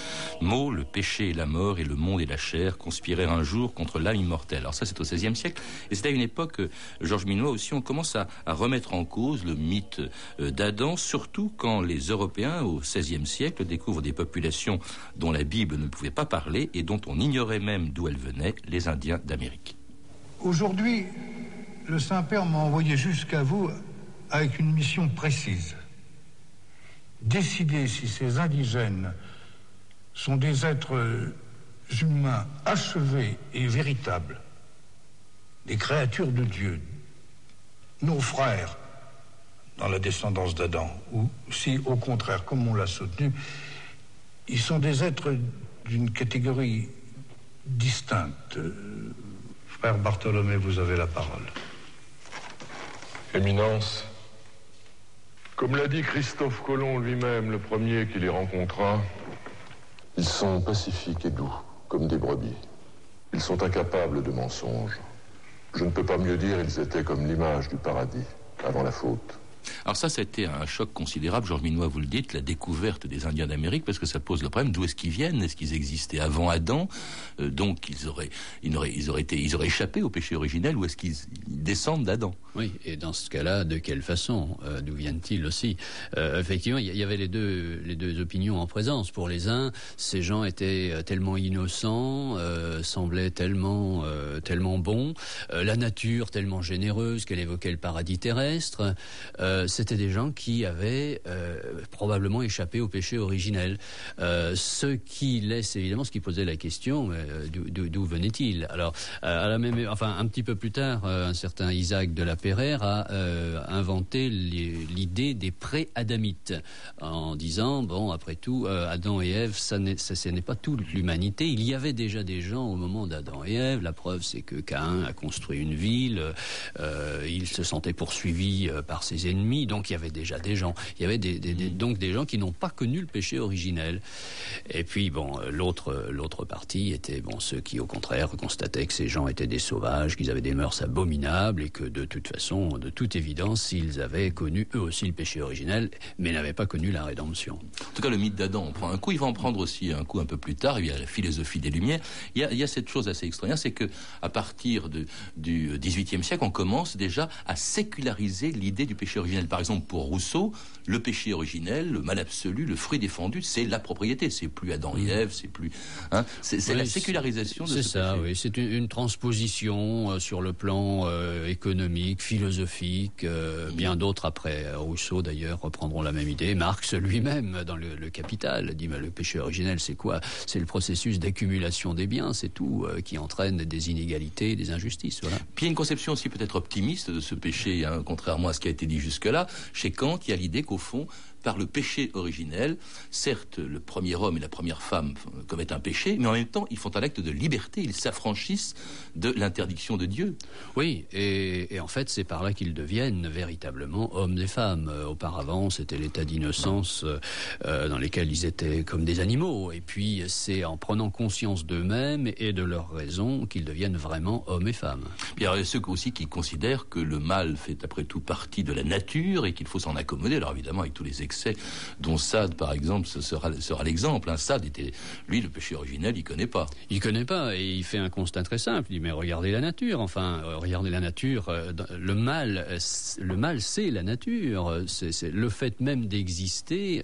mots. 0.41 0.71
Le 0.71 0.85
péché 0.85 1.31
et 1.31 1.33
la 1.33 1.45
mort 1.45 1.81
et 1.81 1.85
le 1.85 1.97
monde 1.97 2.21
et 2.21 2.27
la 2.27 2.37
chair 2.37 2.79
conspirèrent 2.79 3.33
un 3.33 3.43
jour 3.43 3.75
contre 3.75 3.99
l'âme 3.99 4.15
immortelle. 4.15 4.61
Alors 4.61 4.75
ça, 4.75 4.87
c'est 4.87 5.01
au 5.01 5.03
XVIe 5.03 5.35
siècle. 5.35 5.61
Et 5.91 5.97
c'est 5.97 6.07
à 6.07 6.11
une 6.11 6.21
époque, 6.21 6.61
euh, 6.61 6.71
Georges 7.01 7.27
Minois 7.27 7.51
aussi, 7.51 7.75
on 7.75 7.83
commence 7.83 8.15
à, 8.15 8.29
à 8.47 8.53
remettre 8.53 8.95
en 8.95 9.05
cause 9.05 9.45
le 9.45 9.57
mythe 9.57 10.01
euh, 10.39 10.53
d'Adam, 10.53 10.97
surtout 10.97 11.51
quand 11.57 11.81
les 11.81 11.99
Européens, 11.99 12.63
au 12.63 12.79
XVIe 12.79 13.27
siècle, 13.27 13.65
découvrent 13.65 14.03
des 14.03 14.13
populations 14.13 14.79
dont 15.17 15.33
la 15.33 15.43
Bible 15.43 15.77
ne 15.77 15.89
pouvait 15.89 16.13
pas 16.13 16.27
parler 16.27 16.71
et 16.75 16.85
dont 16.85 17.01
on 17.09 17.19
ignorait 17.19 17.59
même 17.59 17.91
d'où 17.91 18.07
elles 18.07 18.17
venaient, 18.17 18.55
les 18.69 18.87
Indiens 18.87 19.19
d'Amérique. 19.25 19.77
Aujourd'hui, 20.41 21.07
le 21.89 21.99
Saint-Père 21.99 22.45
m'a 22.45 22.59
envoyé 22.59 22.97
jusqu'à 22.97 23.43
vous 23.43 23.71
avec 24.31 24.59
une 24.59 24.73
mission 24.73 25.09
précise. 25.09 25.77
Décider 27.23 27.87
si 27.89 28.09
ces 28.09 28.39
indigènes 28.39 29.13
sont 30.15 30.37
des 30.37 30.67
êtres 30.67 31.33
humains 32.03 32.47
achevés 32.65 33.39
et 33.55 33.67
véritables, 33.67 34.41
des 35.67 35.77
créatures 35.77 36.33
de 36.33 36.45
Dieu, 36.45 36.81
nos 38.03 38.21
frères 38.21 38.77
dans 39.79 39.89
la 39.89 39.99
descendance 39.99 40.55
d'Adam, 40.55 40.91
ou 41.13 41.29
si 41.51 41.79
au 41.85 41.97
contraire, 41.97 42.45
comme 42.45 42.67
on 42.67 42.75
l'a 42.75 42.87
soutenu, 42.87 43.33
ils 44.49 44.61
sont 44.61 44.79
des 44.79 45.05
êtres 45.05 45.37
d'une 45.87 46.11
catégorie 46.11 46.89
distincte, 47.67 48.59
Frère 49.79 49.99
Bartholomé, 49.99 50.57
vous 50.57 50.79
avez 50.79 50.97
la 50.97 51.07
parole. 51.07 51.45
Éminence, 53.35 54.05
comme 55.55 55.77
l'a 55.77 55.87
dit 55.87 56.03
Christophe 56.03 56.63
Colomb 56.63 56.99
lui-même, 56.99 57.51
le 57.51 57.59
premier 57.59 58.07
qui 58.07 58.19
les 58.19 58.31
rencontra, 58.31 59.01
ils 60.17 60.25
sont 60.25 60.63
pacifiques 60.63 61.27
et 61.27 61.31
doux, 61.31 61.53
comme 61.89 62.09
des 62.09 62.17
brebis. 62.17 62.57
Ils 63.35 63.41
sont 63.41 63.63
incapables 63.63 64.23
de 64.23 64.31
mensonges. 64.31 64.99
Je 65.75 65.85
ne 65.85 65.91
peux 65.91 66.05
pas 66.05 66.17
mieux 66.17 66.39
dire, 66.39 66.59
ils 66.59 66.81
étaient 66.81 67.05
comme 67.05 67.27
l'image 67.27 67.69
du 67.69 67.77
paradis, 67.77 68.25
avant 68.65 68.83
la 68.83 68.93
faute. 68.93 69.39
Alors 69.85 69.97
ça, 69.97 70.09
ça 70.09 70.21
a 70.21 70.23
été 70.23 70.47
un 70.47 70.67
choc 70.67 70.93
considérable, 70.93 71.47
Georges 71.47 71.63
Minois, 71.63 71.89
vous 71.89 72.01
le 72.01 72.07
dites, 72.07 72.33
la 72.33 72.41
découverte 72.41 73.07
des 73.07 73.27
Indiens 73.27 73.47
d'Amérique, 73.47 73.85
parce 73.85 73.99
que 73.99 74.07
ça 74.07 74.21
pose 74.21 74.43
le 74.43 74.51
problème. 74.51 74.73
D'où 74.73 74.85
est-ce 74.85 74.95
qu'ils 74.95 75.11
viennent? 75.11 75.43
Est-ce 75.43 75.57
qu'ils 75.57 75.75
existaient 75.75 76.21
avant 76.21 76.49
Adam? 76.49 76.89
Euh, 77.41 77.51
Donc 77.51 77.89
ils 77.89 78.09
auraient, 78.09 78.31
ils 78.63 78.77
auraient, 78.77 78.93
ils 78.93 79.55
auraient 79.55 79.67
échappé 79.67 80.03
au 80.03 80.11
péché 80.11 80.37
originel, 80.37 80.77
ou 80.77 80.85
est-ce 80.85 80.97
qu'ils 80.97 81.15
descendent 81.47 82.05
d'Adam? 82.05 82.35
Oui, 82.55 82.73
et 82.85 82.97
dans 82.97 83.13
ce 83.13 83.29
cas-là, 83.29 83.65
de 83.65 83.77
quelle 83.79 84.03
façon? 84.03 84.57
Euh, 84.65 84.81
D'où 84.81 84.95
viennent-ils 84.95 85.45
aussi? 85.45 85.77
Euh, 86.17 86.41
Effectivement, 86.41 86.79
il 86.79 86.97
y, 86.97 87.03
avait 87.03 87.17
les 87.17 87.29
deux, 87.29 87.81
les 87.85 87.97
deux 87.97 88.21
opinions 88.21 88.61
en 88.61 88.67
présence. 88.67 89.11
Pour 89.11 89.29
les 89.29 89.49
uns, 89.49 89.73
ces 89.97 90.23
gens 90.23 90.45
étaient 90.45 91.03
tellement 91.05 91.37
innocents, 91.37 92.37
semblaient 92.83 93.31
tellement, 93.31 94.05
tellement 94.45 94.79
bons, 94.79 95.15
la 95.51 95.77
nature 95.77 96.31
tellement 96.31 96.63
généreuse 96.63 97.25
qu'elle 97.25 97.39
évoquait 97.41 97.71
le 97.71 97.77
paradis 97.77 98.19
terrestre. 98.19 98.95
C'était 99.67 99.97
des 99.97 100.11
gens 100.11 100.33
qui 100.33 100.65
avaient 100.65 101.21
euh, 101.27 101.59
probablement 101.91 102.43
échappé 102.43 102.81
au 102.81 102.89
péché 102.89 103.19
originel. 103.19 103.79
ce 104.19 104.95
qui 104.95 105.41
laisse 105.41 105.77
évidemment, 105.77 106.05
ce 106.05 106.11
qui 106.11 106.21
posait 106.21 106.45
la 106.45 106.57
question, 106.57 107.11
d'où 107.53 108.05
venait-il? 108.05 108.67
Alors, 108.71 108.93
à 109.23 109.49
la 109.49 109.59
même, 109.59 109.87
enfin, 109.91 110.17
un 110.19 110.27
petit 110.27 110.43
peu 110.43 110.55
plus 110.55 110.73
tard, 110.73 111.05
un 111.05 111.35
certain 111.35 111.73
Isaac 111.73 112.15
de 112.15 112.23
la 112.23 112.37
Perrère 112.37 112.83
a 112.83 113.07
inventé 113.73 114.29
l'idée 114.29 115.35
des 115.35 115.51
pré-adamites 115.51 116.55
en 117.01 117.37
disant 117.37 117.83
bon, 117.83 118.11
après 118.11 118.37
tout, 118.37 118.67
Adam 118.69 119.21
et 119.21 119.31
Ève, 119.31 119.57
ça 119.57 119.79
n'est 119.79 120.43
pas 120.43 120.57
toute 120.57 120.87
l'humanité. 120.93 121.47
Il 121.47 121.63
y 121.63 121.75
avait 121.75 121.93
déjà 121.93 122.23
des 122.23 122.41
gens 122.41 122.67
au 122.67 122.77
moment 122.77 123.07
d'Adam 123.07 123.45
et 123.45 123.55
Ève. 123.55 123.83
La 123.83 123.93
preuve, 123.93 124.23
c'est 124.23 124.43
que 124.43 124.57
Caïn 124.57 125.05
a 125.05 125.13
construit 125.13 125.61
une 125.61 125.75
ville. 125.75 126.23
il 127.29 127.47
se 127.47 127.63
sentait 127.63 127.93
poursuivi 127.93 128.71
par 128.87 129.03
ses 129.03 129.29
ennemis. 129.31 129.46
Donc 129.67 129.91
il 129.91 129.95
y 129.95 129.97
avait 129.97 130.11
déjà 130.11 130.39
des 130.39 130.57
gens. 130.57 130.75
Il 130.99 131.03
y 131.03 131.05
avait 131.05 131.19
des, 131.19 131.39
mm. 131.39 131.77
donc 131.77 131.99
des 131.99 132.13
gens 132.13 132.25
qui 132.25 132.39
n'ont 132.39 132.53
pas 132.53 132.71
connu 132.71 133.01
le 133.01 133.07
péché 133.07 133.39
originel. 133.39 134.01
Et 134.71 134.85
puis 134.85 135.11
bon, 135.11 135.39
euh, 135.41 135.51
l'autre 135.51 135.93
euh, 135.93 136.11
l'autre 136.11 136.45
partie 136.45 136.93
était 136.93 137.21
bon 137.21 137.41
ceux 137.41 137.61
qui 137.61 137.81
au 137.81 137.87
contraire 137.87 138.31
constataient 138.31 138.87
que 138.87 138.93
ces 138.93 139.09
gens 139.09 139.29
étaient 139.29 139.47
des 139.47 139.59
sauvages, 139.59 140.17
qu'ils 140.17 140.31
avaient 140.31 140.41
des 140.41 140.55
mœurs 140.55 140.83
abominables 140.83 141.63
et 141.63 141.71
que 141.71 141.85
de 141.85 142.05
toute 142.05 142.29
façon, 142.29 142.79
de 142.79 142.91
toute 142.91 143.17
évidence, 143.17 143.73
ils 143.73 144.01
avaient 144.01 144.31
connu 144.31 144.69
eux 144.75 144.81
aussi 144.81 145.07
le 145.07 145.13
péché 145.13 145.41
originel, 145.41 145.91
mais 146.19 146.33
n'avaient 146.33 146.53
pas 146.53 146.67
connu 146.67 146.91
la 146.91 147.05
rédemption. 147.05 147.55
En 147.55 147.95
tout 147.95 148.03
cas, 148.03 148.11
le 148.11 148.17
mythe 148.17 148.35
d'Adam, 148.35 148.65
on 148.69 148.73
prend 148.73 148.91
un 148.91 148.99
coup, 148.99 149.13
il 149.13 149.19
va 149.19 149.27
en 149.27 149.33
prendre 149.33 149.61
aussi 149.61 149.93
un 149.93 150.05
coup 150.05 150.21
un 150.21 150.27
peu 150.27 150.37
plus 150.37 150.55
tard. 150.55 150.81
Il 150.81 150.87
y 150.87 150.91
a 150.91 150.99
la 150.99 151.07
philosophie 151.07 151.61
des 151.61 151.71
Lumières. 151.71 152.01
Il 152.35 152.43
y 152.43 152.45
a, 152.45 152.53
il 152.53 152.59
y 152.59 152.63
a 152.63 152.67
cette 152.67 152.89
chose 152.89 153.09
assez 153.09 153.27
extraordinaire, 153.27 153.59
c'est 153.59 153.73
que 153.73 153.89
à 154.23 154.29
partir 154.29 154.89
de, 154.89 155.07
du 155.37 155.79
XVIIIe 155.79 156.25
siècle, 156.25 156.45
on 156.45 156.51
commence 156.51 156.97
déjà 156.97 157.29
à 157.47 157.57
séculariser 157.57 158.51
l'idée 158.53 158.87
du 158.87 158.95
péché 158.95 159.19
originel. 159.21 159.36
Par 159.45 159.59
exemple, 159.59 159.87
pour 159.87 160.05
Rousseau, 160.05 160.53
le 160.87 161.01
péché 161.01 161.33
originel, 161.33 161.91
le 161.91 162.01
mal 162.01 162.19
absolu, 162.19 162.65
le 162.65 162.77
fruit 162.77 162.99
défendu, 162.99 163.43
c'est 163.43 163.65
la 163.65 163.79
propriété. 163.79 164.31
C'est 164.31 164.49
plus 164.49 164.73
Adam 164.73 164.97
et 164.97 165.03
mm. 165.03 165.09
Ève, 165.09 165.33
c'est 165.33 165.49
plus. 165.49 165.71
Hein, 166.13 166.25
c'est 166.41 166.75
la 166.75 166.87
sécularisation 166.87 167.65
de 167.65 167.71
ce 167.71 167.83
C'est 167.83 167.89
ça, 167.89 168.17
oui. 168.23 168.35
C'est 168.37 168.57
une, 168.57 168.87
transposition 168.87 170.13
euh, 170.13 170.19
sur 170.21 170.41
le 170.41 170.53
plan 170.53 171.03
euh, 171.05 171.49
économique, 171.49 172.23
philosophique. 172.23 173.25
Euh, 173.25 173.71
bien 173.73 173.97
d'autres 173.97 174.25
après 174.25 174.73
Rousseau 174.75 175.23
d'ailleurs 175.23 175.61
reprendront 175.61 176.03
la 176.03 176.13
même 176.13 176.29
idée. 176.29 176.55
Marx 176.55 176.95
lui-même 176.95 177.65
dans 177.67 177.77
le, 177.77 177.97
Capital 178.11 178.75
dit 178.75 178.87
mais 178.87 178.99
le 178.99 179.11
péché 179.11 179.41
originel, 179.41 179.81
c'est 179.81 179.97
quoi? 179.97 180.21
C'est 180.47 180.61
le 180.61 180.67
processus 180.67 181.19
d'accumulation 181.19 181.93
des 181.95 182.07
biens, 182.07 182.33
c'est 182.33 182.49
tout 182.49 182.87
qui 183.05 183.19
entraîne 183.19 183.57
des 183.57 183.91
inégalités, 183.91 184.55
des 184.55 184.71
injustices. 184.71 185.21
Voilà. 185.23 185.39
Puis 185.57 185.65
il 185.65 185.67
y 185.67 185.69
a 185.69 185.71
une 185.71 185.75
conception 185.75 186.13
aussi 186.13 186.29
peut-être 186.29 186.55
optimiste 186.57 187.11
de 187.11 187.21
ce 187.21 187.35
péché, 187.35 187.85
hein, 187.85 188.03
contrairement 188.05 188.49
à 188.49 188.53
ce 188.53 188.61
qui 188.61 188.69
a 188.69 188.71
été 188.71 188.87
dit 188.87 189.01
jusque-là. 189.17 189.47
Chez 189.73 189.91
Kant, 189.91 190.19
il 190.27 190.31
y 190.31 190.33
a 190.33 190.37
l'idée 190.37 190.63
qu'au 190.63 190.79
fond, 190.79 191.07
par 191.47 191.59
le 191.59 191.67
péché 191.67 192.11
originel. 192.15 192.77
Certes, 193.13 193.59
le 193.59 193.79
premier 193.79 194.17
homme 194.17 194.37
et 194.37 194.41
la 194.41 194.49
première 194.49 194.83
femme 194.83 195.15
commettent 195.47 195.71
un 195.71 195.79
péché, 195.79 196.17
mais 196.19 196.27
en 196.27 196.33
même 196.33 196.49
temps, 196.49 196.67
ils 196.73 196.77
font 196.77 196.91
un 196.97 197.03
acte 197.05 197.21
de 197.21 197.31
liberté, 197.31 197.83
ils 197.83 197.95
s'affranchissent 197.95 198.75
de 199.15 199.31
l'interdiction 199.31 199.97
de 199.97 200.07
Dieu. 200.07 200.37
Oui, 200.75 201.05
et, 201.13 201.79
en 201.79 201.87
fait, 201.87 202.09
c'est 202.09 202.25
par 202.25 202.43
là 202.43 202.53
qu'ils 202.53 202.75
deviennent 202.75 203.29
véritablement 203.29 204.13
hommes 204.17 204.37
et 204.39 204.49
femmes. 204.49 204.89
Euh, 204.89 205.05
auparavant, 205.05 205.71
c'était 205.71 205.99
l'état 205.99 206.25
d'innocence 206.25 207.05
euh, 207.05 207.21
euh, 207.65 207.89
dans 207.89 207.99
lequel 207.99 208.29
ils 208.29 208.45
étaient 208.45 208.83
comme 208.83 209.05
des 209.05 209.21
animaux. 209.21 209.71
Et 209.71 209.81
puis, 209.81 210.25
c'est 210.27 210.65
en 210.65 210.77
prenant 210.77 211.11
conscience 211.11 211.65
d'eux-mêmes 211.65 212.29
et 212.39 212.53
de 212.53 212.65
leurs 212.65 212.91
raisons 212.91 213.47
qu'ils 213.47 213.65
deviennent 213.65 213.97
vraiment 213.97 214.43
hommes 214.49 214.67
et 214.67 214.73
femmes. 214.73 215.05
il 215.37 215.45
y 215.45 215.47
a 215.47 215.65
ceux 215.65 215.81
aussi 215.87 216.11
qui 216.11 216.27
considèrent 216.27 216.89
que 216.89 216.99
le 216.99 217.21
mal 217.21 217.57
fait 217.57 217.85
après 217.85 218.03
tout 218.03 218.21
partie 218.21 218.65
de 218.65 218.73
la 218.73 218.83
nature 218.83 219.47
et 219.47 219.55
qu'il 219.55 219.69
faut 219.69 219.79
s'en 219.79 219.95
accommoder. 219.95 220.35
Alors 220.35 220.51
évidemment, 220.51 220.81
avec 220.81 220.95
tous 220.95 221.05
les 221.05 221.23
excès 221.23 221.36
dont 222.01 222.19
Sade, 222.19 222.55
par 222.55 222.73
exemple, 222.73 223.07
ce 223.07 223.21
sera, 223.21 223.51
l'exemple. 223.85 224.31
Hein. 224.31 224.37
Sade 224.37 224.65
était, 224.65 224.93
lui, 225.29 225.41
le 225.41 225.49
péché 225.49 225.75
originel, 225.75 226.17
il 226.17 226.25
connaît 226.25 226.47
pas. 226.47 226.67
Il 226.91 227.01
connaît 227.01 227.25
pas 227.25 227.55
et 227.57 227.65
il 227.65 227.85
fait 227.85 227.99
un 227.99 228.11
constat 228.11 228.43
très 228.43 228.59
simple. 228.59 228.89
Il 228.91 228.95
dit 228.95 229.01
mais 229.01 229.11
regardez 229.11 229.53
la 229.53 229.61
nature. 229.61 230.01
Enfin, 230.01 230.43
euh, 230.45 230.57
regardez 230.57 230.91
la 230.91 231.01
nature. 231.01 231.49
Euh, 231.49 231.73
le 231.99 232.15
mal, 232.15 232.67
euh, 232.69 232.79
le 233.21 233.37
mal, 233.37 233.61
c'est 233.61 233.91
la 233.91 234.03
nature. 234.03 234.83
C'est 234.87 235.31
le 235.31 235.49
fait 235.49 235.81
même 235.81 236.07
d'exister. 236.07 237.03